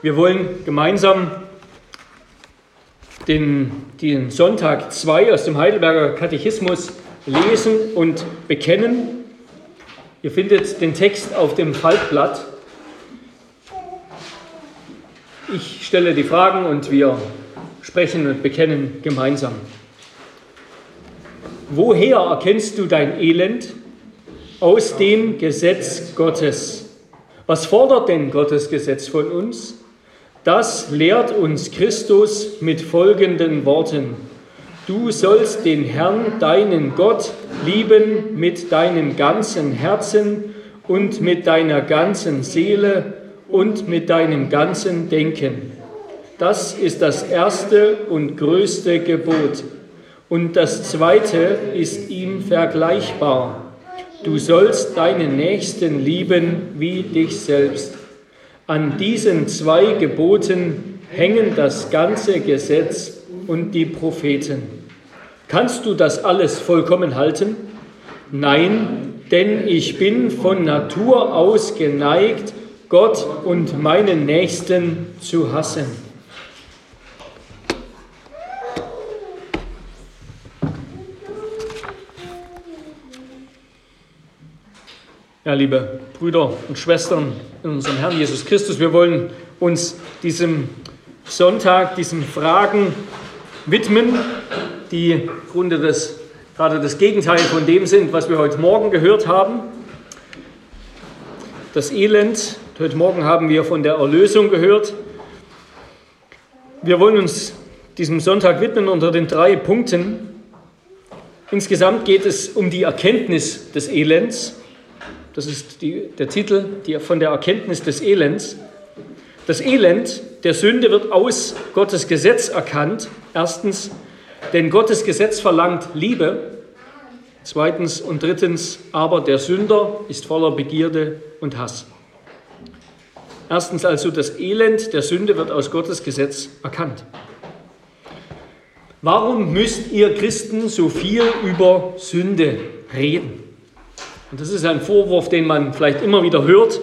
Wir 0.00 0.16
wollen 0.16 0.64
gemeinsam 0.64 1.32
den, 3.26 3.72
den 4.00 4.30
Sonntag 4.30 4.92
2 4.92 5.32
aus 5.32 5.44
dem 5.44 5.58
Heidelberger 5.58 6.14
Katechismus 6.14 6.92
lesen 7.26 7.94
und 7.96 8.24
bekennen. 8.46 9.24
Ihr 10.22 10.30
findet 10.30 10.80
den 10.80 10.94
Text 10.94 11.34
auf 11.34 11.56
dem 11.56 11.74
Faltblatt. 11.74 12.44
Ich 15.52 15.84
stelle 15.84 16.14
die 16.14 16.22
Fragen 16.22 16.66
und 16.66 16.92
wir 16.92 17.20
sprechen 17.82 18.28
und 18.28 18.40
bekennen 18.40 19.00
gemeinsam. 19.02 19.54
Woher 21.70 22.18
erkennst 22.18 22.78
du 22.78 22.86
dein 22.86 23.18
Elend? 23.18 23.74
Aus 24.60 24.96
dem 24.96 25.38
Gesetz 25.38 26.14
Gottes. 26.14 26.88
Was 27.48 27.66
fordert 27.66 28.08
denn 28.08 28.30
Gottes 28.30 28.70
Gesetz 28.70 29.08
von 29.08 29.26
uns? 29.30 29.77
Das 30.48 30.90
lehrt 30.90 31.30
uns 31.30 31.70
Christus 31.70 32.62
mit 32.62 32.80
folgenden 32.80 33.66
Worten. 33.66 34.16
Du 34.86 35.10
sollst 35.10 35.66
den 35.66 35.84
Herrn, 35.84 36.38
deinen 36.40 36.94
Gott, 36.94 37.34
lieben 37.66 38.34
mit 38.34 38.72
deinem 38.72 39.14
ganzen 39.18 39.72
Herzen 39.72 40.54
und 40.88 41.20
mit 41.20 41.46
deiner 41.46 41.82
ganzen 41.82 42.42
Seele 42.42 43.12
und 43.50 43.90
mit 43.90 44.08
deinem 44.08 44.48
ganzen 44.48 45.10
Denken. 45.10 45.72
Das 46.38 46.72
ist 46.72 47.02
das 47.02 47.24
erste 47.24 48.06
und 48.08 48.38
größte 48.38 49.00
Gebot. 49.00 49.62
Und 50.30 50.56
das 50.56 50.90
zweite 50.90 51.58
ist 51.74 52.08
ihm 52.08 52.40
vergleichbar. 52.40 53.74
Du 54.24 54.38
sollst 54.38 54.96
deinen 54.96 55.36
Nächsten 55.36 56.02
lieben 56.02 56.68
wie 56.78 57.02
dich 57.02 57.38
selbst. 57.38 57.97
An 58.68 58.98
diesen 58.98 59.48
zwei 59.48 59.94
Geboten 59.94 61.00
hängen 61.10 61.54
das 61.56 61.88
ganze 61.88 62.40
Gesetz 62.40 63.22
und 63.46 63.70
die 63.70 63.86
Propheten. 63.86 64.62
Kannst 65.48 65.86
du 65.86 65.94
das 65.94 66.22
alles 66.22 66.58
vollkommen 66.58 67.14
halten? 67.14 67.56
Nein, 68.30 69.22
denn 69.30 69.66
ich 69.66 69.98
bin 69.98 70.30
von 70.30 70.64
Natur 70.64 71.34
aus 71.34 71.76
geneigt, 71.76 72.52
Gott 72.90 73.26
und 73.46 73.82
meinen 73.82 74.26
Nächsten 74.26 75.14
zu 75.18 75.50
hassen. 75.50 75.86
Ja, 85.48 85.54
liebe 85.54 86.00
Brüder 86.18 86.52
und 86.68 86.78
Schwestern 86.78 87.32
in 87.64 87.70
unserem 87.70 87.96
Herrn 87.96 88.18
Jesus 88.18 88.44
Christus, 88.44 88.78
wir 88.78 88.92
wollen 88.92 89.30
uns 89.60 89.96
diesem 90.22 90.68
Sonntag, 91.24 91.96
diesen 91.96 92.22
Fragen 92.22 92.94
widmen, 93.64 94.18
die 94.90 95.12
im 95.12 95.30
Grunde 95.50 95.78
das, 95.78 96.16
gerade 96.54 96.80
das 96.80 96.98
Gegenteil 96.98 97.38
von 97.38 97.64
dem 97.64 97.86
sind, 97.86 98.12
was 98.12 98.28
wir 98.28 98.36
heute 98.36 98.58
Morgen 98.58 98.90
gehört 98.90 99.26
haben. 99.26 99.60
Das 101.72 101.92
Elend, 101.92 102.58
heute 102.78 102.96
Morgen 102.96 103.24
haben 103.24 103.48
wir 103.48 103.64
von 103.64 103.82
der 103.82 103.94
Erlösung 103.94 104.50
gehört. 104.50 104.92
Wir 106.82 107.00
wollen 107.00 107.16
uns 107.16 107.54
diesem 107.96 108.20
Sonntag 108.20 108.60
widmen 108.60 108.86
unter 108.86 109.10
den 109.10 109.26
drei 109.28 109.56
Punkten. 109.56 110.42
Insgesamt 111.50 112.04
geht 112.04 112.26
es 112.26 112.50
um 112.50 112.68
die 112.68 112.82
Erkenntnis 112.82 113.72
des 113.72 113.88
Elends. 113.88 114.57
Das 115.38 115.46
ist 115.46 115.82
die, 115.82 116.08
der 116.18 116.28
Titel 116.28 116.64
die, 116.84 116.98
von 116.98 117.20
der 117.20 117.28
Erkenntnis 117.28 117.80
des 117.80 118.00
Elends. 118.00 118.56
Das 119.46 119.60
Elend 119.60 120.20
der 120.42 120.52
Sünde 120.52 120.90
wird 120.90 121.12
aus 121.12 121.54
Gottes 121.74 122.08
Gesetz 122.08 122.48
erkannt. 122.48 123.06
Erstens, 123.34 123.92
denn 124.52 124.68
Gottes 124.68 125.04
Gesetz 125.04 125.38
verlangt 125.38 125.90
Liebe. 125.94 126.58
Zweitens 127.44 128.00
und 128.00 128.20
drittens, 128.20 128.80
aber 128.90 129.20
der 129.20 129.38
Sünder 129.38 130.00
ist 130.08 130.26
voller 130.26 130.50
Begierde 130.50 131.22
und 131.38 131.56
Hass. 131.56 131.86
Erstens 133.48 133.84
also, 133.84 134.10
das 134.10 134.40
Elend 134.40 134.92
der 134.92 135.02
Sünde 135.02 135.36
wird 135.36 135.52
aus 135.52 135.70
Gottes 135.70 136.02
Gesetz 136.02 136.48
erkannt. 136.64 137.04
Warum 139.02 139.52
müsst 139.52 139.92
ihr 139.92 140.16
Christen 140.16 140.68
so 140.68 140.88
viel 140.88 141.22
über 141.44 141.94
Sünde 141.96 142.58
reden? 142.92 143.47
Und 144.30 144.40
das 144.40 144.50
ist 144.50 144.66
ein 144.66 144.80
Vorwurf, 144.80 145.30
den 145.30 145.46
man 145.46 145.72
vielleicht 145.72 146.02
immer 146.02 146.22
wieder 146.22 146.44
hört. 146.44 146.80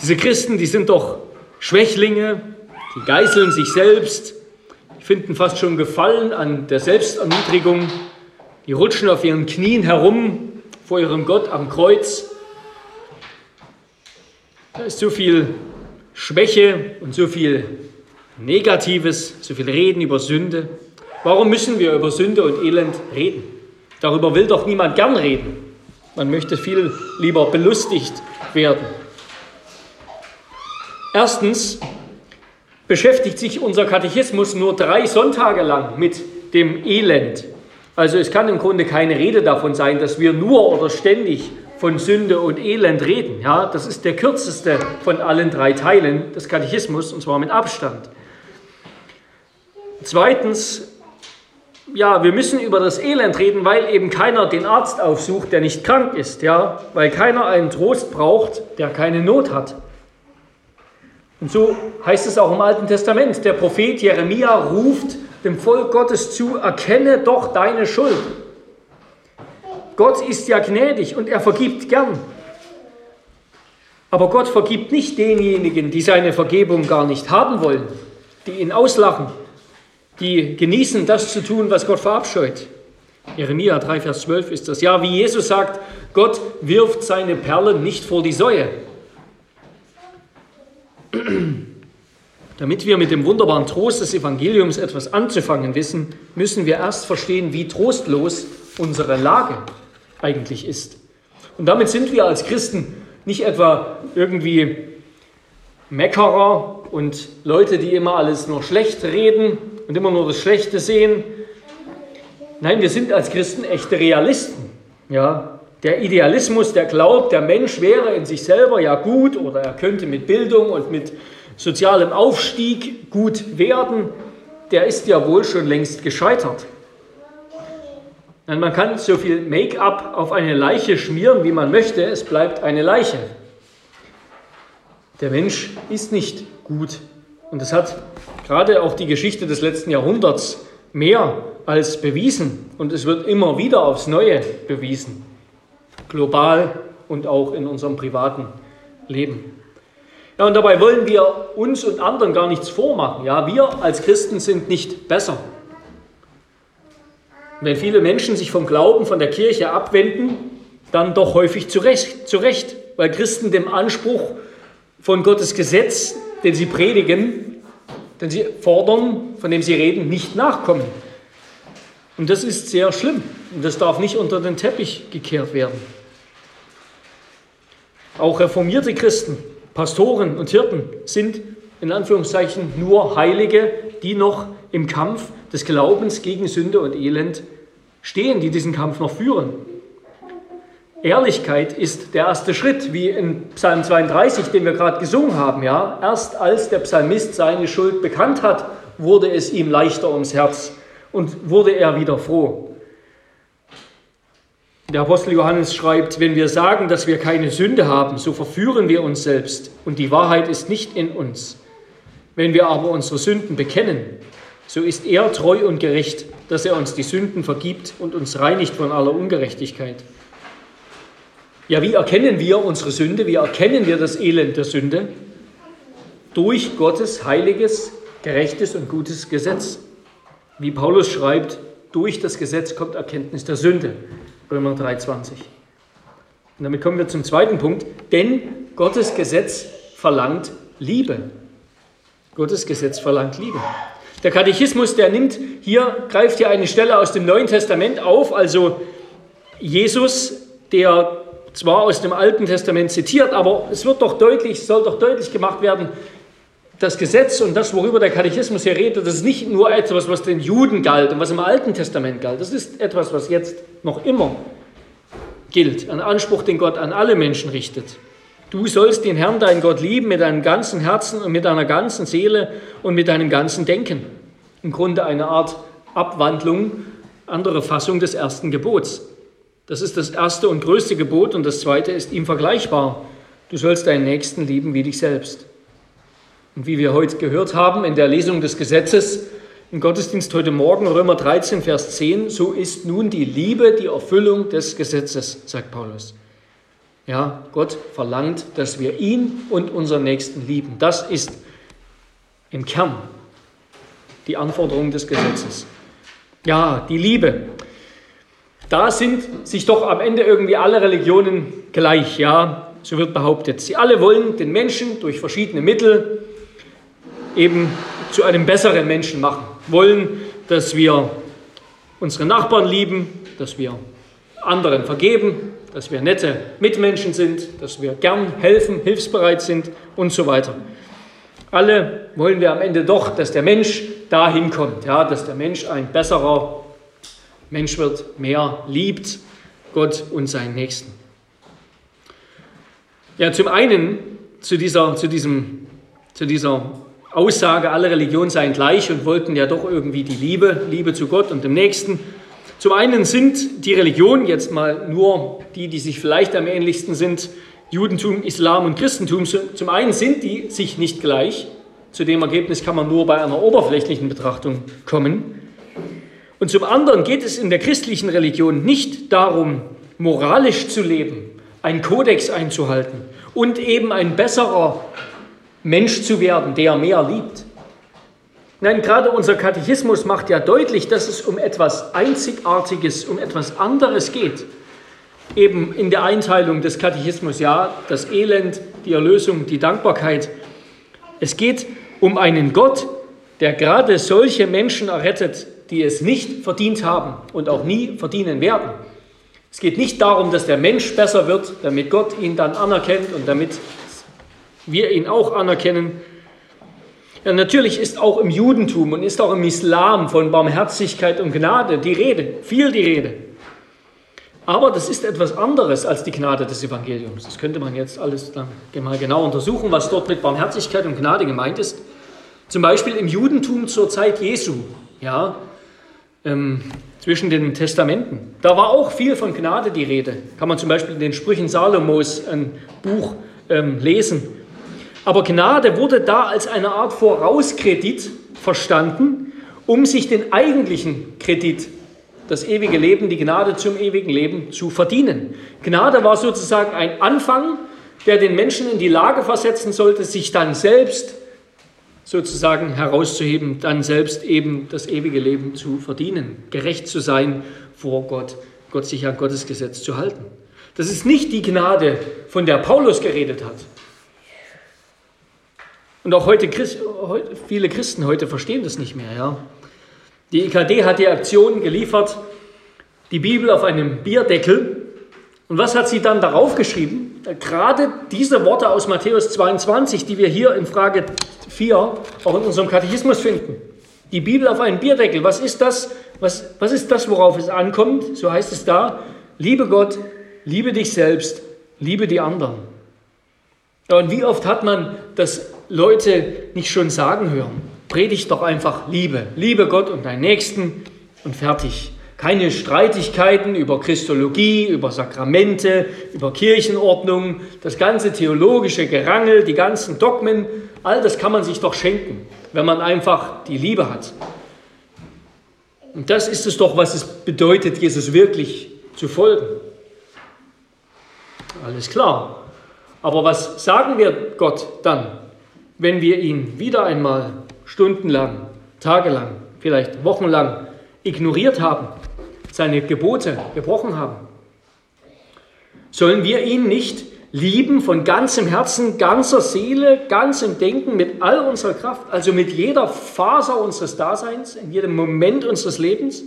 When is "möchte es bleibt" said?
131.70-132.62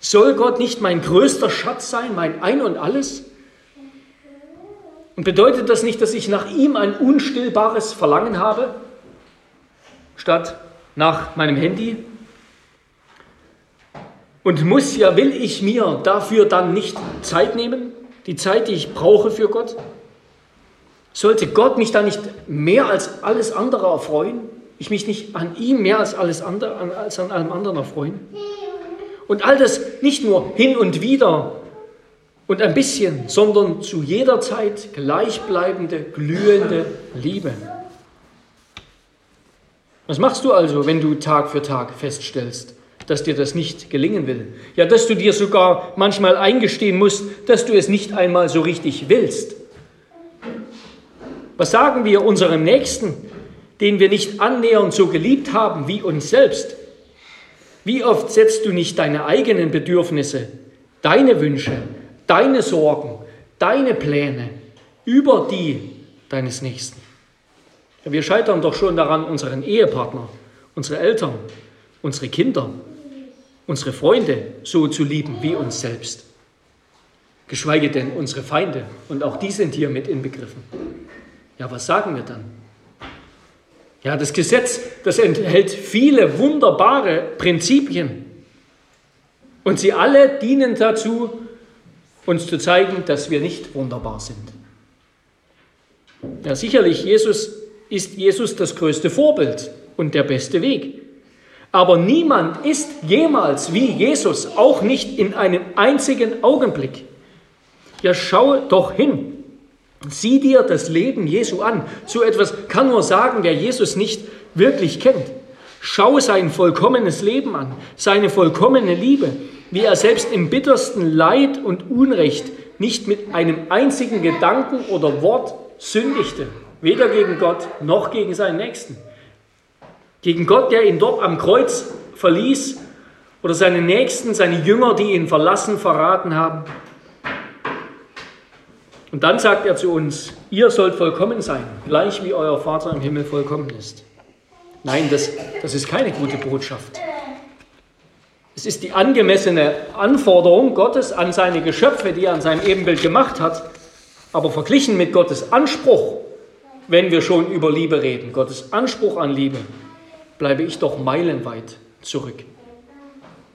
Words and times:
Soll 0.00 0.34
Gott 0.34 0.58
nicht 0.58 0.80
mein 0.80 1.00
größter 1.00 1.50
Schatz 1.50 1.88
sein, 1.88 2.16
mein 2.16 2.42
Ein 2.42 2.60
und 2.60 2.76
alles? 2.76 3.24
Und 5.14 5.22
bedeutet 5.22 5.68
das 5.68 5.84
nicht, 5.84 6.00
dass 6.00 6.14
ich 6.14 6.26
nach 6.28 6.50
ihm 6.50 6.74
ein 6.74 6.94
unstillbares 6.96 7.92
Verlangen 7.92 8.40
habe, 8.40 8.74
statt 10.16 10.56
nach 10.96 11.36
meinem 11.36 11.54
Handy? 11.54 12.04
Und 14.42 14.64
muss 14.64 14.96
ja, 14.96 15.16
will 15.16 15.32
ich 15.32 15.62
mir 15.62 16.00
dafür 16.02 16.46
dann 16.46 16.74
nicht 16.74 16.96
Zeit 17.22 17.54
nehmen? 17.54 17.92
Die 18.26 18.36
Zeit, 18.36 18.68
die 18.68 18.72
ich 18.72 18.94
brauche 18.94 19.30
für 19.30 19.48
Gott? 19.48 19.76
Sollte 21.12 21.46
Gott 21.46 21.78
mich 21.78 21.92
da 21.92 22.02
nicht 22.02 22.20
mehr 22.48 22.86
als 22.86 23.22
alles 23.22 23.52
andere 23.52 23.86
erfreuen? 23.86 24.40
Ich 24.78 24.90
mich 24.90 25.06
nicht 25.06 25.36
an 25.36 25.56
ihm 25.56 25.82
mehr 25.82 26.00
als, 26.00 26.14
alles 26.14 26.42
andere, 26.42 26.96
als 26.96 27.18
an 27.18 27.30
allem 27.30 27.52
anderen 27.52 27.76
erfreuen? 27.76 28.18
Und 29.28 29.44
all 29.44 29.58
das 29.58 29.80
nicht 30.00 30.24
nur 30.24 30.52
hin 30.56 30.76
und 30.76 31.00
wieder 31.00 31.52
und 32.48 32.60
ein 32.60 32.74
bisschen, 32.74 33.28
sondern 33.28 33.82
zu 33.82 34.02
jeder 34.02 34.40
Zeit 34.40 34.92
gleichbleibende, 34.92 36.00
glühende 36.00 36.86
Liebe. 37.14 37.52
Was 40.08 40.18
machst 40.18 40.44
du 40.44 40.52
also, 40.52 40.84
wenn 40.86 41.00
du 41.00 41.14
Tag 41.14 41.50
für 41.50 41.62
Tag 41.62 41.94
feststellst, 41.94 42.74
dass 43.12 43.22
dir 43.22 43.34
das 43.34 43.54
nicht 43.54 43.90
gelingen 43.90 44.26
will? 44.26 44.54
Ja, 44.74 44.86
dass 44.86 45.06
du 45.06 45.14
dir 45.14 45.34
sogar 45.34 45.92
manchmal 45.96 46.34
eingestehen 46.34 46.96
musst, 46.96 47.24
dass 47.44 47.66
du 47.66 47.74
es 47.74 47.90
nicht 47.90 48.14
einmal 48.14 48.48
so 48.48 48.62
richtig 48.62 49.10
willst. 49.10 49.54
Was 51.58 51.72
sagen 51.72 52.06
wir 52.06 52.24
unserem 52.24 52.64
Nächsten, 52.64 53.12
den 53.82 53.98
wir 53.98 54.08
nicht 54.08 54.40
annähernd 54.40 54.94
so 54.94 55.08
geliebt 55.08 55.52
haben 55.52 55.88
wie 55.88 56.00
uns 56.00 56.30
selbst? 56.30 56.74
Wie 57.84 58.02
oft 58.02 58.32
setzt 58.32 58.64
du 58.64 58.72
nicht 58.72 58.98
deine 58.98 59.26
eigenen 59.26 59.70
Bedürfnisse, 59.70 60.48
deine 61.02 61.38
Wünsche, 61.38 61.82
deine 62.26 62.62
Sorgen, 62.62 63.18
deine 63.58 63.92
Pläne 63.92 64.48
über 65.04 65.48
die 65.50 65.90
deines 66.30 66.62
Nächsten? 66.62 66.98
Wir 68.04 68.22
scheitern 68.22 68.62
doch 68.62 68.72
schon 68.72 68.96
daran, 68.96 69.24
unseren 69.24 69.62
Ehepartner, 69.62 70.30
unsere 70.74 70.98
Eltern, 70.98 71.34
unsere 72.00 72.28
Kinder, 72.28 72.70
unsere 73.66 73.92
Freunde 73.92 74.54
so 74.64 74.88
zu 74.88 75.04
lieben 75.04 75.38
wie 75.40 75.54
uns 75.54 75.80
selbst. 75.80 76.24
Geschweige 77.48 77.90
denn 77.90 78.12
unsere 78.12 78.42
Feinde. 78.42 78.84
Und 79.08 79.22
auch 79.22 79.36
die 79.36 79.50
sind 79.50 79.74
hier 79.74 79.90
mit 79.90 80.08
inbegriffen. 80.08 80.62
Ja, 81.58 81.70
was 81.70 81.86
sagen 81.86 82.16
wir 82.16 82.22
dann? 82.22 82.44
Ja, 84.02 84.16
das 84.16 84.32
Gesetz, 84.32 84.80
das 85.04 85.18
enthält 85.18 85.70
viele 85.70 86.38
wunderbare 86.38 87.22
Prinzipien. 87.38 88.24
Und 89.64 89.78
sie 89.78 89.92
alle 89.92 90.38
dienen 90.40 90.74
dazu, 90.74 91.30
uns 92.26 92.46
zu 92.46 92.58
zeigen, 92.58 93.04
dass 93.06 93.30
wir 93.30 93.40
nicht 93.40 93.74
wunderbar 93.74 94.18
sind. 94.18 94.52
Ja, 96.44 96.54
sicherlich, 96.54 97.04
Jesus 97.04 97.50
ist 97.88 98.16
Jesus 98.16 98.56
das 98.56 98.74
größte 98.74 99.10
Vorbild 99.10 99.70
und 99.96 100.14
der 100.14 100.22
beste 100.22 100.62
Weg. 100.62 101.01
Aber 101.72 101.96
niemand 101.96 102.66
ist 102.66 102.90
jemals 103.02 103.72
wie 103.72 103.86
Jesus, 103.86 104.46
auch 104.56 104.82
nicht 104.82 105.18
in 105.18 105.32
einem 105.32 105.62
einzigen 105.74 106.44
Augenblick. 106.44 107.06
Ja, 108.02 108.12
schau 108.12 108.56
doch 108.68 108.92
hin. 108.92 109.44
Sieh 110.08 110.38
dir 110.38 110.62
das 110.62 110.90
Leben 110.90 111.26
Jesu 111.26 111.62
an. 111.62 111.82
So 112.06 112.22
etwas 112.22 112.68
kann 112.68 112.88
nur 112.88 113.02
sagen, 113.02 113.38
wer 113.42 113.54
Jesus 113.54 113.96
nicht 113.96 114.22
wirklich 114.54 115.00
kennt. 115.00 115.24
Schau 115.80 116.20
sein 116.20 116.50
vollkommenes 116.50 117.22
Leben 117.22 117.56
an, 117.56 117.72
seine 117.96 118.30
vollkommene 118.30 118.94
Liebe, 118.94 119.30
wie 119.70 119.80
er 119.80 119.96
selbst 119.96 120.32
im 120.32 120.50
bittersten 120.50 121.10
Leid 121.10 121.58
und 121.62 121.90
Unrecht 121.90 122.46
nicht 122.78 123.08
mit 123.08 123.34
einem 123.34 123.66
einzigen 123.70 124.22
Gedanken 124.22 124.84
oder 124.90 125.22
Wort 125.22 125.54
sündigte, 125.78 126.48
weder 126.80 127.08
gegen 127.08 127.38
Gott 127.38 127.66
noch 127.80 128.10
gegen 128.10 128.34
seinen 128.34 128.58
Nächsten. 128.58 128.96
Gegen 130.22 130.46
Gott, 130.46 130.72
der 130.72 130.84
ihn 130.84 130.98
dort 130.98 131.22
am 131.22 131.36
Kreuz 131.36 131.92
verließ, 132.14 132.78
oder 133.42 133.54
seine 133.54 133.82
Nächsten, 133.82 134.34
seine 134.34 134.60
Jünger, 134.60 134.94
die 134.94 135.14
ihn 135.14 135.26
verlassen, 135.26 135.78
verraten 135.78 136.36
haben. 136.36 136.64
Und 139.10 139.24
dann 139.24 139.38
sagt 139.38 139.66
er 139.66 139.76
zu 139.76 139.92
uns, 139.92 140.32
ihr 140.50 140.70
sollt 140.70 140.94
vollkommen 140.94 141.42
sein, 141.42 141.64
gleich 141.86 142.22
wie 142.24 142.32
euer 142.32 142.58
Vater 142.58 142.92
im 142.92 143.00
Himmel 143.00 143.24
vollkommen 143.24 143.68
ist. 143.70 144.04
Nein, 144.84 145.08
das, 145.10 145.30
das 145.60 145.74
ist 145.74 145.88
keine 145.88 146.12
gute 146.12 146.36
Botschaft. 146.36 147.00
Es 148.54 148.64
ist 148.64 148.82
die 148.82 148.92
angemessene 148.92 149.74
Anforderung 149.98 150.74
Gottes 150.74 151.12
an 151.12 151.32
seine 151.32 151.62
Geschöpfe, 151.62 152.12
die 152.12 152.26
er 152.26 152.34
an 152.34 152.40
seinem 152.40 152.64
Ebenbild 152.66 153.02
gemacht 153.02 153.40
hat, 153.40 153.70
aber 154.32 154.50
verglichen 154.50 154.96
mit 154.96 155.12
Gottes 155.12 155.52
Anspruch, 155.52 156.18
wenn 156.88 157.10
wir 157.10 157.22
schon 157.22 157.50
über 157.50 157.70
Liebe 157.70 158.02
reden, 158.02 158.32
Gottes 158.32 158.72
Anspruch 158.72 159.16
an 159.16 159.30
Liebe, 159.30 159.58
bleibe 160.42 160.64
ich 160.64 160.80
doch 160.80 160.98
meilenweit 160.98 161.76
zurück. 162.00 162.42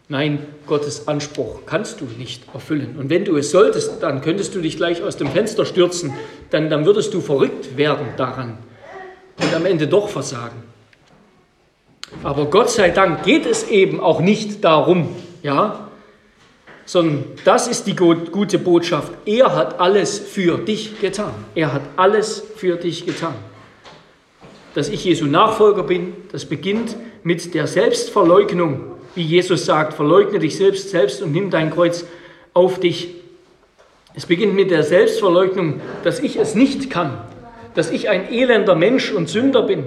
Nein, 0.08 0.40
Gottes 0.68 1.10
Anspruch 1.10 1.66
kannst 1.66 2.00
du 2.00 2.06
nicht 2.06 2.44
erfüllen. 2.54 2.96
Und 2.98 3.10
wenn 3.10 3.26
du 3.26 3.36
es 3.36 3.52
solltest, 3.52 4.02
dann 4.02 4.22
könntest 4.22 4.56
du 4.56 4.62
dich 4.62 4.78
gleich 4.78 5.04
aus 5.04 5.18
dem 5.18 5.28
Fenster 5.28 5.66
stürzen, 5.66 6.14
dann, 6.50 6.70
dann 6.70 6.86
würdest 6.86 7.14
du 7.14 7.20
verrückt 7.20 7.76
werden 7.76 8.08
daran 8.16 8.58
und 9.38 9.54
am 9.54 9.66
Ende 9.66 9.90
doch 9.90 10.08
versagen. 10.08 10.64
Aber 12.24 12.46
Gott 12.46 12.70
sei 12.70 12.90
Dank 12.90 13.24
geht 13.24 13.46
es 13.46 13.68
eben 13.68 14.00
auch 14.00 14.22
nicht 14.22 14.64
darum, 14.64 15.14
ja, 15.44 15.90
sondern 16.86 17.26
das 17.44 17.68
ist 17.68 17.86
die 17.88 17.98
gute 17.98 18.60
Botschaft. 18.60 19.12
Er 19.26 19.54
hat 19.54 19.82
alles 19.82 20.20
für 20.20 20.58
dich 20.58 21.02
getan. 21.02 21.34
Er 21.54 21.74
hat 21.74 21.82
alles 21.98 22.42
für 22.56 22.78
dich 22.78 23.06
getan. 23.06 23.36
Dass 24.78 24.90
ich 24.90 25.06
Jesu 25.06 25.26
Nachfolger 25.26 25.82
bin, 25.82 26.14
das 26.32 26.46
beginnt 26.46 26.96
mit 27.24 27.56
der 27.56 27.66
Selbstverleugnung, 27.66 28.82
wie 29.16 29.24
Jesus 29.24 29.66
sagt, 29.66 29.96
verleugne 29.96 30.38
dich 30.38 30.56
selbst, 30.56 30.92
selbst 30.92 31.24
und 31.24 31.32
nimm 31.32 31.50
dein 31.50 31.72
Kreuz 31.72 32.06
auf 32.54 32.80
dich. 32.80 33.16
Es 34.14 34.28
beginnt 34.28 34.54
mit 34.54 34.70
der 34.70 34.84
Selbstverleugnung, 34.84 35.82
dass 36.04 36.20
ich 36.20 36.36
es 36.36 36.54
nicht 36.54 36.92
kann, 36.92 37.18
dass 37.74 37.90
ich 37.90 38.08
ein 38.10 38.32
elender 38.32 38.76
Mensch 38.76 39.12
und 39.12 39.30
Sünder 39.30 39.64
bin, 39.64 39.86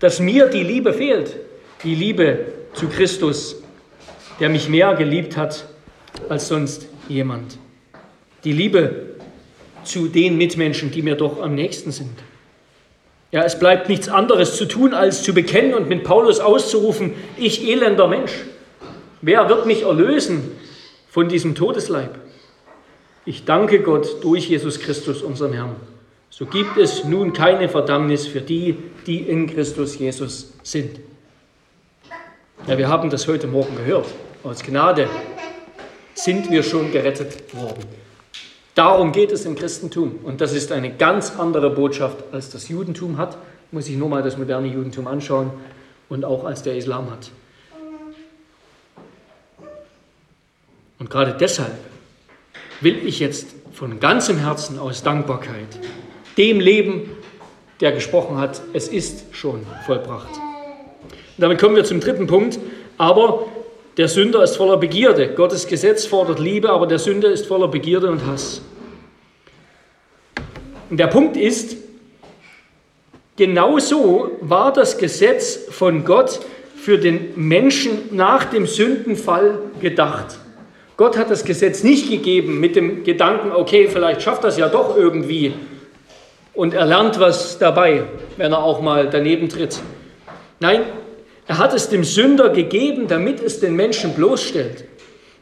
dass 0.00 0.18
mir 0.18 0.48
die 0.48 0.64
Liebe 0.64 0.92
fehlt, 0.92 1.36
die 1.84 1.94
Liebe 1.94 2.46
zu 2.72 2.88
Christus, 2.88 3.62
der 4.40 4.48
mich 4.48 4.68
mehr 4.68 4.96
geliebt 4.96 5.36
hat 5.36 5.66
als 6.28 6.48
sonst 6.48 6.88
jemand. 7.08 7.58
Die 8.42 8.50
Liebe 8.50 9.06
zu 9.84 10.08
den 10.08 10.36
Mitmenschen, 10.36 10.90
die 10.90 11.02
mir 11.02 11.14
doch 11.14 11.40
am 11.40 11.54
nächsten 11.54 11.92
sind. 11.92 12.18
Ja, 13.36 13.44
es 13.44 13.58
bleibt 13.58 13.90
nichts 13.90 14.08
anderes 14.08 14.56
zu 14.56 14.64
tun, 14.64 14.94
als 14.94 15.22
zu 15.22 15.34
bekennen 15.34 15.74
und 15.74 15.90
mit 15.90 16.04
Paulus 16.04 16.40
auszurufen, 16.40 17.12
ich 17.36 17.68
elender 17.68 18.08
Mensch, 18.08 18.32
wer 19.20 19.50
wird 19.50 19.66
mich 19.66 19.82
erlösen 19.82 20.52
von 21.10 21.28
diesem 21.28 21.54
Todesleib? 21.54 22.18
Ich 23.26 23.44
danke 23.44 23.80
Gott 23.80 24.24
durch 24.24 24.48
Jesus 24.48 24.80
Christus, 24.80 25.20
unseren 25.20 25.52
Herrn. 25.52 25.76
So 26.30 26.46
gibt 26.46 26.78
es 26.78 27.04
nun 27.04 27.34
keine 27.34 27.68
Verdammnis 27.68 28.26
für 28.26 28.40
die, 28.40 28.78
die 29.06 29.18
in 29.18 29.48
Christus 29.48 29.98
Jesus 29.98 30.54
sind. 30.62 30.98
Ja, 32.66 32.78
wir 32.78 32.88
haben 32.88 33.10
das 33.10 33.28
heute 33.28 33.48
Morgen 33.48 33.76
gehört. 33.76 34.06
Aus 34.44 34.62
Gnade 34.62 35.10
sind 36.14 36.50
wir 36.50 36.62
schon 36.62 36.90
gerettet 36.90 37.54
worden. 37.54 37.84
Darum 38.76 39.12
geht 39.12 39.32
es 39.32 39.46
im 39.46 39.56
Christentum. 39.56 40.20
Und 40.22 40.42
das 40.42 40.52
ist 40.52 40.70
eine 40.70 40.94
ganz 40.94 41.32
andere 41.38 41.70
Botschaft, 41.70 42.18
als 42.30 42.50
das 42.50 42.68
Judentum 42.68 43.16
hat. 43.16 43.38
Muss 43.72 43.88
ich 43.88 43.96
nur 43.96 44.10
mal 44.10 44.22
das 44.22 44.36
moderne 44.36 44.68
Judentum 44.68 45.06
anschauen 45.06 45.50
und 46.10 46.26
auch 46.26 46.44
als 46.44 46.62
der 46.62 46.76
Islam 46.76 47.10
hat. 47.10 47.30
Und 50.98 51.08
gerade 51.08 51.32
deshalb 51.32 51.72
will 52.82 53.06
ich 53.06 53.18
jetzt 53.18 53.46
von 53.72 53.98
ganzem 53.98 54.36
Herzen 54.36 54.78
aus 54.78 55.02
Dankbarkeit 55.02 55.80
dem 56.36 56.60
leben, 56.60 57.10
der 57.80 57.92
gesprochen 57.92 58.36
hat, 58.36 58.60
es 58.74 58.88
ist 58.88 59.24
schon 59.34 59.66
vollbracht. 59.86 60.28
Und 60.28 61.14
damit 61.38 61.58
kommen 61.58 61.76
wir 61.76 61.84
zum 61.84 62.00
dritten 62.00 62.26
Punkt. 62.26 62.58
Aber 62.98 63.46
der 63.96 64.08
Sünder 64.08 64.42
ist 64.42 64.56
voller 64.56 64.76
Begierde. 64.76 65.28
Gottes 65.28 65.66
Gesetz 65.66 66.04
fordert 66.04 66.38
Liebe, 66.38 66.70
aber 66.70 66.86
der 66.86 66.98
Sünder 66.98 67.30
ist 67.30 67.46
voller 67.46 67.68
Begierde 67.68 68.10
und 68.10 68.26
Hass. 68.26 68.60
Und 70.90 70.98
der 70.98 71.06
Punkt 71.06 71.36
ist, 71.36 71.76
genauso 73.36 74.30
war 74.40 74.72
das 74.72 74.98
Gesetz 74.98 75.66
von 75.70 76.04
Gott 76.04 76.40
für 76.76 76.98
den 76.98 77.32
Menschen 77.36 78.10
nach 78.12 78.44
dem 78.44 78.66
Sündenfall 78.66 79.58
gedacht. 79.80 80.38
Gott 80.96 81.18
hat 81.18 81.30
das 81.30 81.44
Gesetz 81.44 81.82
nicht 81.82 82.08
gegeben 82.08 82.60
mit 82.60 82.76
dem 82.76 83.04
Gedanken, 83.04 83.52
okay, 83.52 83.88
vielleicht 83.88 84.22
schafft 84.22 84.44
das 84.44 84.56
ja 84.56 84.68
doch 84.68 84.96
irgendwie 84.96 85.52
und 86.56 86.72
er 86.72 86.86
lernt 86.86 87.20
was 87.20 87.58
dabei, 87.58 88.04
wenn 88.36 88.52
er 88.52 88.62
auch 88.62 88.80
mal 88.80 89.08
daneben 89.10 89.48
tritt. 89.48 89.78
Nein, 90.58 90.84
er 91.46 91.58
hat 91.58 91.74
es 91.74 91.88
dem 91.88 92.04
Sünder 92.04 92.50
gegeben, 92.50 93.06
damit 93.08 93.40
es 93.40 93.60
den 93.60 93.76
Menschen 93.76 94.14
bloßstellt. 94.14 94.84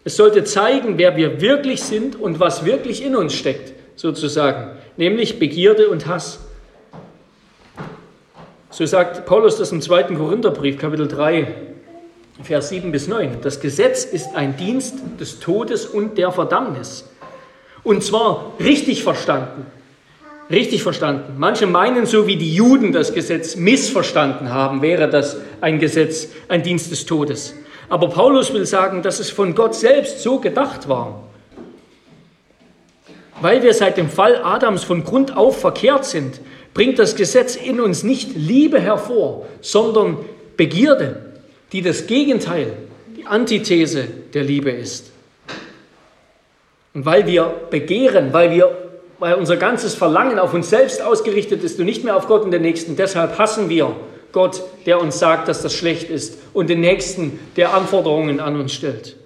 Es 0.05 0.17
sollte 0.17 0.45
zeigen, 0.45 0.99
wer 0.99 1.17
wir 1.17 1.41
wirklich 1.41 1.83
sind 1.83 2.21
und 2.21 2.41
was 2.41 2.65
wirklich 2.67 3.03
in 3.03 3.17
uns 3.17 3.33
steckt, 3.33 3.73
sozusagen, 3.97 4.73
nämlich 4.99 5.39
Begierde 5.39 5.89
und 5.89 6.07
Hass. 6.07 6.41
So 8.69 8.85
sagt 8.85 9.25
Paulus 9.25 9.57
das 9.57 9.73
im 9.73 9.81
zweiten 9.81 10.19
Korintherbrief, 10.19 10.79
Kapitel 10.79 11.09
3, 11.09 11.55
Vers 12.43 12.69
7 12.69 12.93
bis 12.93 13.09
9. 13.09 13.39
Das 13.41 13.61
Gesetz 13.61 14.05
ist 14.05 14.35
ein 14.35 14.57
Dienst 14.57 14.97
des 15.19 15.41
Todes 15.41 15.87
und 15.87 16.19
der 16.19 16.33
Verdammnis. 16.33 17.09
Und 17.83 18.03
zwar 18.03 18.53
richtig 18.59 19.05
verstanden 19.05 19.67
richtig 20.51 20.83
verstanden. 20.83 21.35
Manche 21.39 21.67
meinen, 21.67 22.07
so 22.07 22.27
wie 22.27 22.37
die 22.37 22.55
Juden 22.55 22.93
das 22.93 23.15
Gesetz 23.15 23.57
missverstanden 23.57 24.51
haben, 24.51 24.83
wäre 24.83 25.09
das 25.09 25.39
ein 25.61 25.79
Gesetz, 25.79 26.29
ein 26.49 26.63
Dienst 26.63 26.91
des 26.91 27.07
Todes. 27.07 27.55
Aber 27.89 28.09
Paulus 28.09 28.53
will 28.53 28.67
sagen, 28.67 29.03
dass 29.03 29.21
es 29.21 29.31
von 29.31 29.55
Gott 29.55 29.75
selbst 29.75 30.21
so 30.21 30.39
gedacht 30.39 30.89
war. 30.89 31.25
Weil 33.41 33.63
wir 33.63 33.75
seit 33.75 33.97
dem 33.97 34.09
Fall 34.09 34.41
Adams 34.43 34.85
von 34.85 35.05
Grund 35.05 35.37
auf 35.37 35.61
verkehrt 35.61 36.05
sind, 36.05 36.41
bringt 36.73 36.99
das 36.99 37.15
Gesetz 37.17 37.57
in 37.57 37.81
uns 37.81 38.03
nicht 38.03 38.35
Liebe 38.35 38.81
hervor, 38.81 39.47
sondern 39.61 40.19
Begierde, 40.57 41.35
die 41.73 41.83
das 41.83 42.07
Gegenteil, 42.07 42.77
die 43.17 43.27
Antithese 43.27 44.07
der 44.33 44.45
Liebe 44.45 44.71
ist. 44.71 45.11
Und 46.95 47.07
weil 47.07 47.27
wir 47.27 47.53
begehren, 47.71 48.33
weil 48.33 48.53
wir 48.53 48.84
weil 49.25 49.37
unser 49.37 49.57
ganzes 49.57 49.95
Verlangen 49.95 50.39
auf 50.39 50.53
uns 50.53 50.69
selbst 50.69 51.01
ausgerichtet 51.01 51.65
ist 51.65 51.81
und 51.81 51.87
nicht 51.87 52.05
mehr 52.05 52.15
auf 52.15 52.27
Gott 52.27 52.43
und 52.43 52.51
den 52.51 52.61
Nächsten. 52.61 52.95
Deshalb 52.95 53.39
hassen 53.39 53.71
wir 53.71 53.97
Gott, 54.33 54.63
der 54.85 55.01
uns 55.01 55.19
sagt, 55.19 55.49
dass 55.49 55.63
das 55.63 55.73
schlecht 55.73 56.11
ist, 56.11 56.37
und 56.53 56.69
den 56.69 56.81
Nächsten, 56.81 57.39
der 57.57 57.73
Anforderungen 57.73 58.39
an 58.39 58.61
uns 58.61 58.75
stellt. 58.75 59.17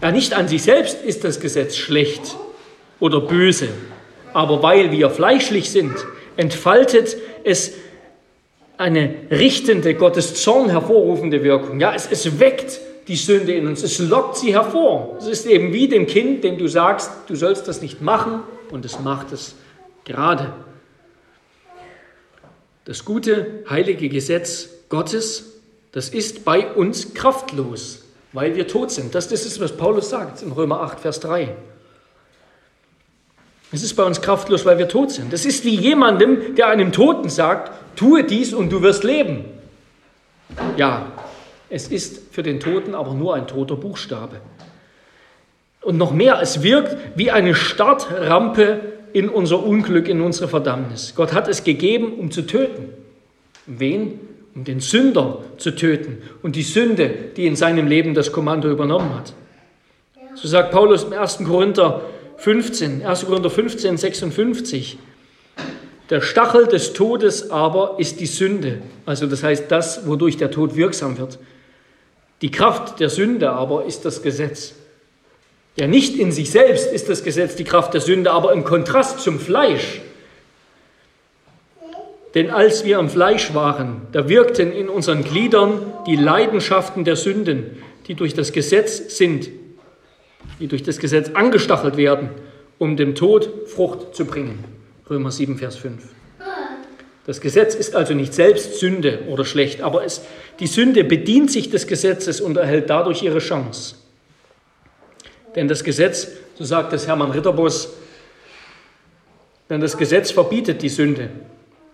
Ja, 0.00 0.12
nicht 0.12 0.32
an 0.32 0.46
sich 0.46 0.62
selbst 0.62 1.02
ist 1.02 1.24
das 1.24 1.40
Gesetz 1.40 1.76
schlecht 1.76 2.36
oder 3.00 3.20
böse, 3.20 3.66
aber 4.32 4.62
weil 4.62 4.92
wir 4.92 5.10
fleischlich 5.10 5.68
sind, 5.72 5.96
entfaltet 6.36 7.16
es 7.42 7.72
eine 8.78 9.12
richtende, 9.32 9.94
Gottes 9.94 10.40
Zorn 10.40 10.70
hervorrufende 10.70 11.42
Wirkung. 11.42 11.80
Ja, 11.80 11.94
es, 11.96 12.06
es 12.08 12.38
weckt 12.38 12.78
die 13.08 13.16
Sünde 13.16 13.52
in 13.52 13.66
uns. 13.66 13.82
Es 13.82 13.98
lockt 13.98 14.36
sie 14.36 14.52
hervor. 14.52 15.16
Es 15.18 15.26
ist 15.26 15.46
eben 15.46 15.72
wie 15.72 15.88
dem 15.88 16.06
Kind, 16.06 16.44
dem 16.44 16.58
du 16.58 16.68
sagst, 16.68 17.10
du 17.28 17.34
sollst 17.34 17.68
das 17.68 17.82
nicht 17.82 18.00
machen 18.00 18.42
und 18.70 18.84
es 18.84 19.00
macht 19.00 19.32
es 19.32 19.54
gerade. 20.04 20.52
Das 22.84 23.04
gute, 23.04 23.64
heilige 23.68 24.08
Gesetz 24.08 24.68
Gottes, 24.88 25.60
das 25.92 26.08
ist 26.08 26.44
bei 26.44 26.66
uns 26.66 27.14
kraftlos, 27.14 28.04
weil 28.32 28.54
wir 28.56 28.66
tot 28.66 28.90
sind. 28.90 29.14
Das, 29.14 29.28
das 29.28 29.44
ist, 29.44 29.60
was 29.60 29.76
Paulus 29.76 30.10
sagt 30.10 30.42
in 30.42 30.52
Römer 30.52 30.80
8, 30.80 31.00
Vers 31.00 31.20
3. 31.20 31.54
Es 33.72 33.82
ist 33.82 33.94
bei 33.94 34.02
uns 34.02 34.20
kraftlos, 34.20 34.64
weil 34.64 34.78
wir 34.78 34.88
tot 34.88 35.12
sind. 35.12 35.32
Das 35.32 35.44
ist 35.44 35.64
wie 35.64 35.76
jemandem, 35.76 36.56
der 36.56 36.68
einem 36.68 36.90
Toten 36.90 37.28
sagt, 37.28 37.72
tue 37.96 38.24
dies 38.24 38.52
und 38.52 38.70
du 38.70 38.82
wirst 38.82 39.04
leben. 39.04 39.44
Ja, 40.76 41.09
es 41.70 41.88
ist 41.88 42.20
für 42.32 42.42
den 42.42 42.60
Toten 42.60 42.94
aber 42.94 43.14
nur 43.14 43.34
ein 43.34 43.46
toter 43.46 43.76
Buchstabe. 43.76 44.40
Und 45.82 45.96
noch 45.96 46.12
mehr, 46.12 46.40
es 46.42 46.62
wirkt 46.62 46.96
wie 47.14 47.30
eine 47.30 47.54
Startrampe 47.54 48.80
in 49.12 49.28
unser 49.28 49.64
Unglück, 49.64 50.08
in 50.08 50.20
unsere 50.20 50.48
Verdammnis. 50.48 51.14
Gott 51.16 51.32
hat 51.32 51.48
es 51.48 51.64
gegeben, 51.64 52.14
um 52.18 52.30
zu 52.30 52.42
töten. 52.42 52.90
Wen? 53.66 54.20
Um 54.54 54.64
den 54.64 54.80
Sünder 54.80 55.38
zu 55.58 55.70
töten 55.70 56.18
und 56.42 56.56
die 56.56 56.62
Sünde, 56.62 57.08
die 57.36 57.46
in 57.46 57.54
seinem 57.54 57.86
Leben 57.86 58.14
das 58.14 58.32
Kommando 58.32 58.68
übernommen 58.68 59.14
hat. 59.14 59.32
So 60.34 60.48
sagt 60.48 60.72
Paulus 60.72 61.04
im 61.04 61.12
1. 61.12 61.38
Korinther 61.44 62.02
15, 62.36 63.06
1. 63.06 63.26
Korinther 63.26 63.50
15, 63.50 63.96
56. 63.96 64.98
Der 66.10 66.20
Stachel 66.20 66.66
des 66.66 66.92
Todes 66.92 67.50
aber 67.52 67.94
ist 67.98 68.18
die 68.18 68.26
Sünde, 68.26 68.82
also 69.06 69.26
das 69.26 69.44
heißt 69.44 69.70
das, 69.70 70.08
wodurch 70.08 70.36
der 70.36 70.50
Tod 70.50 70.74
wirksam 70.74 71.16
wird. 71.18 71.38
Die 72.42 72.50
Kraft 72.50 73.00
der 73.00 73.10
Sünde 73.10 73.50
aber 73.50 73.84
ist 73.84 74.04
das 74.04 74.22
Gesetz. 74.22 74.74
Ja, 75.76 75.86
nicht 75.86 76.16
in 76.16 76.32
sich 76.32 76.50
selbst 76.50 76.92
ist 76.92 77.08
das 77.08 77.22
Gesetz 77.22 77.54
die 77.56 77.64
Kraft 77.64 77.94
der 77.94 78.00
Sünde, 78.00 78.32
aber 78.32 78.52
im 78.52 78.64
Kontrast 78.64 79.20
zum 79.20 79.38
Fleisch. 79.38 80.00
Denn 82.34 82.50
als 82.50 82.84
wir 82.84 82.98
am 82.98 83.08
Fleisch 83.08 83.54
waren, 83.54 84.02
da 84.12 84.28
wirkten 84.28 84.72
in 84.72 84.88
unseren 84.88 85.24
Gliedern 85.24 85.80
die 86.06 86.16
Leidenschaften 86.16 87.04
der 87.04 87.16
Sünden, 87.16 87.82
die 88.06 88.14
durch 88.14 88.34
das 88.34 88.52
Gesetz 88.52 89.16
sind, 89.16 89.48
die 90.60 90.68
durch 90.68 90.82
das 90.82 90.98
Gesetz 90.98 91.30
angestachelt 91.34 91.96
werden, 91.96 92.30
um 92.78 92.96
dem 92.96 93.14
Tod 93.14 93.68
Frucht 93.68 94.14
zu 94.14 94.24
bringen. 94.24 94.64
Römer 95.08 95.30
7, 95.30 95.58
Vers 95.58 95.76
5. 95.76 96.02
Das 97.26 97.40
Gesetz 97.40 97.74
ist 97.74 97.94
also 97.94 98.14
nicht 98.14 98.34
selbst 98.34 98.80
Sünde 98.80 99.20
oder 99.28 99.44
schlecht, 99.44 99.82
aber 99.82 100.04
es, 100.04 100.22
die 100.58 100.66
Sünde 100.66 101.04
bedient 101.04 101.50
sich 101.50 101.70
des 101.70 101.86
Gesetzes 101.86 102.40
und 102.40 102.56
erhält 102.56 102.88
dadurch 102.88 103.22
ihre 103.22 103.38
Chance. 103.38 103.96
Denn 105.54 105.68
das 105.68 105.84
Gesetz, 105.84 106.28
so 106.56 106.64
sagt 106.64 106.92
es 106.92 107.06
Hermann 107.06 107.30
Ritterbos, 107.30 107.90
denn 109.68 109.80
das 109.80 109.96
Gesetz 109.96 110.30
verbietet 110.30 110.82
die 110.82 110.88
Sünde. 110.88 111.30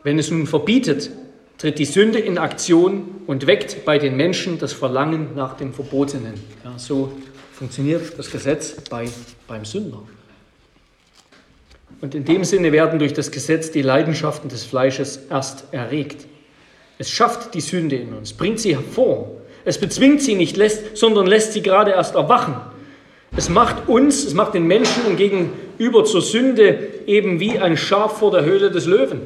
Wenn 0.03 0.19
es 0.19 0.31
nun 0.31 0.47
verbietet, 0.47 1.11
tritt 1.59 1.79
die 1.79 1.85
Sünde 1.85 2.19
in 2.19 2.39
Aktion 2.39 3.23
und 3.27 3.47
weckt 3.47 3.85
bei 3.85 3.99
den 3.99 4.17
Menschen 4.17 4.59
das 4.59 4.73
Verlangen 4.73 5.35
nach 5.35 5.57
dem 5.57 5.73
Verbotenen. 5.73 6.35
Ja, 6.65 6.79
so 6.79 7.12
funktioniert 7.53 8.19
das 8.19 8.31
Gesetz 8.31 8.77
bei, 8.89 9.09
beim 9.47 9.65
Sünder. 9.65 10.03
Und 12.00 12.14
in 12.14 12.24
dem 12.24 12.44
Sinne 12.44 12.72
werden 12.72 12.98
durch 12.98 13.14
das 13.14 13.30
Gesetz 13.30 13.70
die 13.70 13.82
Leidenschaften 13.82 14.48
des 14.48 14.64
Fleisches 14.64 15.20
erst 15.30 15.64
erregt. 15.72 16.26
Es 16.98 17.11
schafft 17.11 17.54
die 17.54 17.61
Sünde 17.61 17.96
in 17.96 18.12
uns, 18.12 18.32
bringt 18.32 18.61
sie 18.61 18.74
hervor. 18.74 19.30
Es 19.64 19.78
bezwingt 19.78 20.22
sie 20.22 20.35
nicht, 20.35 20.56
lässt, 20.56 20.96
sondern 20.96 21.26
lässt 21.26 21.52
sie 21.52 21.62
gerade 21.62 21.90
erst 21.90 22.14
erwachen. 22.14 22.56
Es 23.37 23.48
macht 23.48 23.88
uns, 23.88 24.24
es 24.24 24.35
macht 24.35 24.54
den 24.54 24.66
Menschen 24.66 25.16
gegenüber 25.16 26.04
zur 26.04 26.22
Sünde 26.22 26.78
eben 27.06 27.40
wie 27.40 27.59
ein 27.59 27.76
Schaf 27.76 28.18
vor 28.18 28.30
der 28.30 28.44
Höhle 28.44 28.70
des 28.70 28.87
Löwen. 28.87 29.22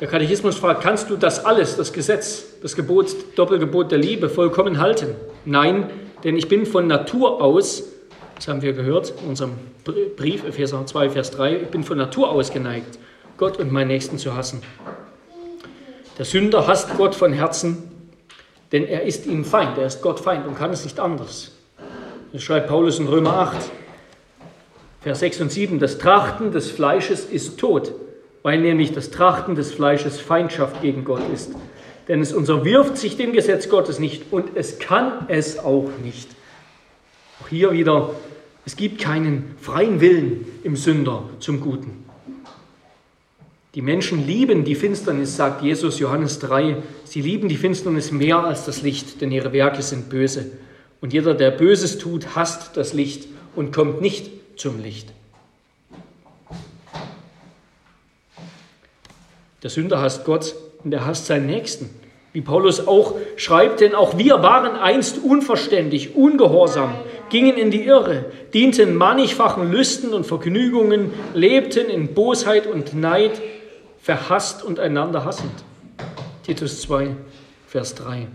Der 0.00 0.08
Katechismus 0.08 0.56
fragt, 0.56 0.82
kannst 0.82 1.10
du 1.10 1.16
das 1.16 1.44
alles, 1.44 1.76
das 1.76 1.92
Gesetz, 1.92 2.44
das 2.60 2.74
Gebot, 2.74 3.14
Doppelgebot 3.36 3.92
der 3.92 3.98
Liebe 3.98 4.28
vollkommen 4.28 4.80
halten? 4.80 5.14
Nein, 5.44 5.90
denn 6.24 6.36
ich 6.36 6.48
bin 6.48 6.66
von 6.66 6.88
Natur 6.88 7.40
aus, 7.40 7.84
das 8.42 8.48
haben 8.48 8.60
wir 8.60 8.72
gehört 8.72 9.14
in 9.22 9.28
unserem 9.28 9.52
Brief, 10.16 10.44
Epheser 10.44 10.84
2, 10.84 11.10
Vers 11.10 11.30
3, 11.30 11.58
ich 11.58 11.68
bin 11.68 11.84
von 11.84 11.96
Natur 11.96 12.28
aus 12.28 12.52
geneigt, 12.52 12.98
Gott 13.36 13.56
und 13.60 13.70
meinen 13.70 13.86
Nächsten 13.86 14.18
zu 14.18 14.34
hassen. 14.34 14.62
Der 16.18 16.24
Sünder 16.24 16.66
hasst 16.66 16.88
Gott 16.96 17.14
von 17.14 17.32
Herzen, 17.32 17.84
denn 18.72 18.84
er 18.84 19.02
ist 19.04 19.26
ihm 19.26 19.44
Feind, 19.44 19.78
er 19.78 19.86
ist 19.86 20.02
Gott 20.02 20.18
Feind 20.18 20.44
und 20.44 20.58
kann 20.58 20.72
es 20.72 20.82
nicht 20.82 20.98
anders. 20.98 21.52
Das 22.32 22.42
schreibt 22.42 22.66
Paulus 22.66 22.98
in 22.98 23.06
Römer 23.06 23.34
8, 23.34 23.58
Vers 25.02 25.20
6 25.20 25.42
und 25.42 25.52
7, 25.52 25.78
das 25.78 25.98
Trachten 25.98 26.50
des 26.50 26.68
Fleisches 26.68 27.26
ist 27.26 27.60
tot, 27.60 27.92
weil 28.42 28.60
nämlich 28.60 28.90
das 28.90 29.12
Trachten 29.12 29.54
des 29.54 29.72
Fleisches 29.72 30.20
Feindschaft 30.20 30.82
gegen 30.82 31.04
Gott 31.04 31.22
ist. 31.32 31.52
Denn 32.08 32.20
es 32.20 32.32
unterwirft 32.32 32.96
sich 32.96 33.16
dem 33.16 33.34
Gesetz 33.34 33.68
Gottes 33.68 34.00
nicht 34.00 34.32
und 34.32 34.56
es 34.56 34.80
kann 34.80 35.26
es 35.28 35.60
auch 35.60 35.90
nicht. 36.02 36.28
Auch 37.40 37.48
hier 37.48 37.70
wieder, 37.70 38.10
es 38.64 38.76
gibt 38.76 39.00
keinen 39.00 39.56
freien 39.60 40.00
Willen 40.00 40.46
im 40.62 40.76
Sünder 40.76 41.24
zum 41.40 41.60
Guten. 41.60 42.04
Die 43.74 43.82
Menschen 43.82 44.26
lieben 44.26 44.64
die 44.64 44.74
Finsternis, 44.74 45.36
sagt 45.36 45.62
Jesus 45.62 45.98
Johannes 45.98 46.38
3. 46.40 46.76
Sie 47.04 47.22
lieben 47.22 47.48
die 47.48 47.56
Finsternis 47.56 48.12
mehr 48.12 48.38
als 48.38 48.66
das 48.66 48.82
Licht, 48.82 49.20
denn 49.20 49.32
ihre 49.32 49.52
Werke 49.52 49.82
sind 49.82 50.10
böse. 50.10 50.52
Und 51.00 51.12
jeder, 51.12 51.34
der 51.34 51.50
Böses 51.50 51.98
tut, 51.98 52.36
hasst 52.36 52.76
das 52.76 52.92
Licht 52.92 53.28
und 53.56 53.72
kommt 53.72 54.00
nicht 54.00 54.30
zum 54.56 54.80
Licht. 54.82 55.12
Der 59.62 59.70
Sünder 59.70 60.00
hasst 60.00 60.24
Gott 60.24 60.54
und 60.84 60.92
er 60.92 61.06
hasst 61.06 61.26
seinen 61.26 61.46
Nächsten. 61.46 61.88
Wie 62.32 62.40
Paulus 62.40 62.86
auch 62.86 63.14
schreibt, 63.36 63.80
denn 63.80 63.94
auch 63.94 64.18
wir 64.18 64.42
waren 64.42 64.76
einst 64.76 65.18
unverständig, 65.22 66.14
ungehorsam, 66.14 66.94
gingen 67.32 67.56
in 67.56 67.70
die 67.70 67.84
Irre, 67.84 68.26
dienten 68.52 68.94
mannigfachen 68.94 69.72
Lüsten 69.72 70.12
und 70.12 70.26
Vergnügungen, 70.26 71.10
lebten 71.32 71.88
in 71.88 72.12
Bosheit 72.12 72.66
und 72.66 72.94
Neid, 72.94 73.40
verhasst 74.02 74.62
und 74.62 74.78
einander 74.78 75.24
hassend. 75.24 75.64
Titus 76.44 76.82
2, 76.82 77.16
Vers 77.66 77.94
3. 77.94 78.26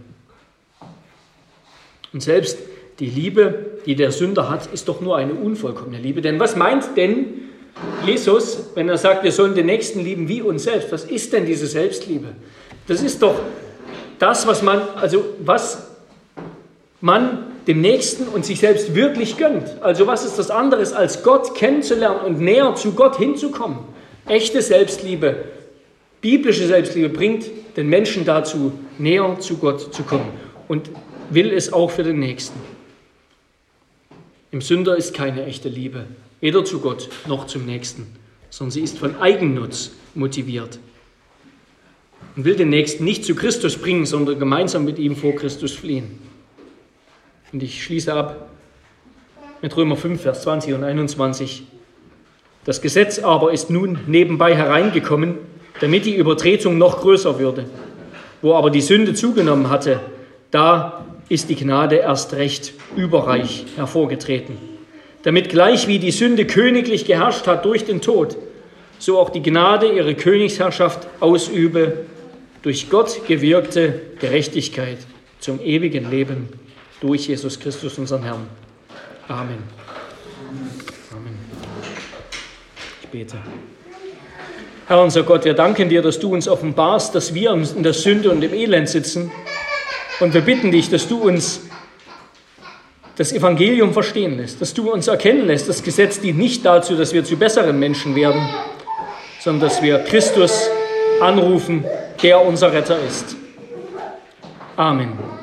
Und 2.11 2.23
selbst 2.23 2.57
die 2.99 3.05
Liebe, 3.05 3.79
die 3.85 3.95
der 3.95 4.11
Sünder 4.11 4.49
hat, 4.49 4.65
ist 4.73 4.87
doch 4.87 4.99
nur 4.99 5.15
eine 5.15 5.33
unvollkommene 5.33 5.99
Liebe. 5.99 6.21
Denn 6.21 6.39
was 6.39 6.55
meint 6.55 6.97
denn 6.97 7.25
Jesus, 8.03 8.71
wenn 8.73 8.89
er 8.89 8.97
sagt, 8.97 9.23
wir 9.23 9.31
sollen 9.31 9.53
den 9.53 9.67
Nächsten 9.67 10.03
lieben 10.03 10.27
wie 10.27 10.41
uns 10.41 10.63
selbst? 10.63 10.91
Was 10.91 11.03
ist 11.03 11.33
denn 11.33 11.45
diese 11.45 11.67
Selbstliebe? 11.67 12.29
Das 12.87 13.03
ist 13.03 13.21
doch 13.21 13.35
das, 14.17 14.47
was 14.47 14.63
man, 14.63 14.81
also 14.95 15.23
was 15.45 15.87
man 16.99 17.46
dem 17.67 17.81
Nächsten 17.81 18.27
und 18.29 18.45
sich 18.45 18.59
selbst 18.59 18.95
wirklich 18.95 19.37
gönnt. 19.37 19.81
Also 19.81 20.07
was 20.07 20.25
ist 20.25 20.39
das 20.39 20.49
anderes, 20.49 20.93
als 20.93 21.21
Gott 21.21 21.53
kennenzulernen 21.53 22.21
und 22.21 22.39
näher 22.39 22.73
zu 22.75 22.93
Gott 22.93 23.17
hinzukommen? 23.17 23.79
Echte 24.25 24.61
Selbstliebe, 24.61 25.43
biblische 26.21 26.65
Selbstliebe 26.65 27.09
bringt 27.09 27.45
den 27.75 27.87
Menschen 27.87 28.25
dazu, 28.25 28.71
näher 28.97 29.37
zu 29.39 29.57
Gott 29.57 29.93
zu 29.93 30.03
kommen 30.03 30.29
und 30.67 30.89
will 31.29 31.51
es 31.51 31.73
auch 31.73 31.91
für 31.91 32.03
den 32.03 32.19
Nächsten. 32.19 32.59
Im 34.51 34.61
Sünder 34.61 34.95
ist 34.95 35.13
keine 35.13 35.45
echte 35.45 35.67
Liebe, 35.67 36.05
weder 36.39 36.63
zu 36.63 36.79
Gott 36.79 37.09
noch 37.27 37.47
zum 37.47 37.65
Nächsten, 37.65 38.07
sondern 38.49 38.71
sie 38.71 38.81
ist 38.81 38.97
von 38.97 39.17
Eigennutz 39.17 39.91
motiviert 40.15 40.79
und 42.37 42.45
will 42.45 42.55
den 42.55 42.69
Nächsten 42.69 43.03
nicht 43.03 43.25
zu 43.25 43.35
Christus 43.35 43.77
bringen, 43.77 44.05
sondern 44.05 44.39
gemeinsam 44.39 44.85
mit 44.85 44.99
ihm 44.99 45.17
vor 45.17 45.35
Christus 45.35 45.73
fliehen. 45.73 46.26
Und 47.53 47.63
ich 47.63 47.83
schließe 47.83 48.13
ab 48.13 48.49
mit 49.61 49.75
Römer 49.75 49.95
5, 49.95 50.21
Vers 50.21 50.41
20 50.41 50.73
und 50.73 50.83
21. 50.83 51.63
Das 52.65 52.81
Gesetz 52.81 53.19
aber 53.19 53.53
ist 53.53 53.69
nun 53.69 53.99
nebenbei 54.07 54.55
hereingekommen, 54.55 55.35
damit 55.79 56.05
die 56.05 56.15
Übertretung 56.15 56.77
noch 56.77 56.99
größer 57.01 57.39
würde. 57.39 57.65
Wo 58.41 58.53
aber 58.53 58.69
die 58.69 58.81
Sünde 58.81 59.13
zugenommen 59.13 59.69
hatte, 59.69 59.99
da 60.51 61.05
ist 61.29 61.49
die 61.49 61.55
Gnade 61.55 61.97
erst 61.97 62.33
recht 62.33 62.73
überreich 62.95 63.65
hervorgetreten. 63.75 64.57
Damit 65.23 65.49
gleich 65.49 65.87
wie 65.87 65.99
die 65.99 66.11
Sünde 66.11 66.45
königlich 66.45 67.05
geherrscht 67.05 67.47
hat 67.47 67.65
durch 67.65 67.85
den 67.85 68.01
Tod, 68.01 68.37
so 68.99 69.17
auch 69.17 69.29
die 69.29 69.41
Gnade 69.41 69.87
ihre 69.87 70.15
Königsherrschaft 70.15 71.07
ausübe 71.19 72.05
durch 72.61 72.89
Gott 72.89 73.21
gewirkte 73.27 74.01
Gerechtigkeit 74.19 74.97
zum 75.39 75.61
ewigen 75.61 76.09
Leben 76.09 76.49
durch 77.01 77.27
Jesus 77.27 77.59
Christus, 77.59 77.97
unseren 77.97 78.23
Herrn. 78.23 78.47
Amen. 79.27 79.63
Amen. 81.11 81.37
Ich 83.01 83.07
bete. 83.09 83.37
Herr 84.87 85.01
unser 85.01 85.23
Gott, 85.23 85.43
wir 85.43 85.53
danken 85.53 85.89
dir, 85.89 86.01
dass 86.01 86.17
du 86.17 86.33
uns 86.33 86.47
offenbarst, 86.47 87.13
dass 87.13 87.33
wir 87.33 87.51
in 87.51 87.83
der 87.83 87.93
Sünde 87.93 88.31
und 88.31 88.41
im 88.41 88.53
Elend 88.53 88.87
sitzen. 88.87 89.31
Und 90.19 90.33
wir 90.33 90.41
bitten 90.41 90.71
dich, 90.71 90.89
dass 90.89 91.07
du 91.07 91.17
uns 91.19 91.61
das 93.17 93.33
Evangelium 93.33 93.93
verstehen 93.93 94.37
lässt, 94.37 94.61
dass 94.61 94.73
du 94.73 94.91
uns 94.91 95.07
erkennen 95.07 95.47
lässt, 95.47 95.67
das 95.67 95.83
Gesetz 95.83 96.19
dient 96.19 96.37
nicht 96.37 96.63
dazu, 96.65 96.95
dass 96.95 97.13
wir 97.13 97.23
zu 97.23 97.35
besseren 97.35 97.79
Menschen 97.79 98.15
werden, 98.15 98.47
sondern 99.39 99.69
dass 99.69 99.81
wir 99.81 99.99
Christus 99.99 100.69
anrufen, 101.19 101.83
der 102.21 102.45
unser 102.45 102.71
Retter 102.71 102.97
ist. 103.05 103.35
Amen. 104.75 105.36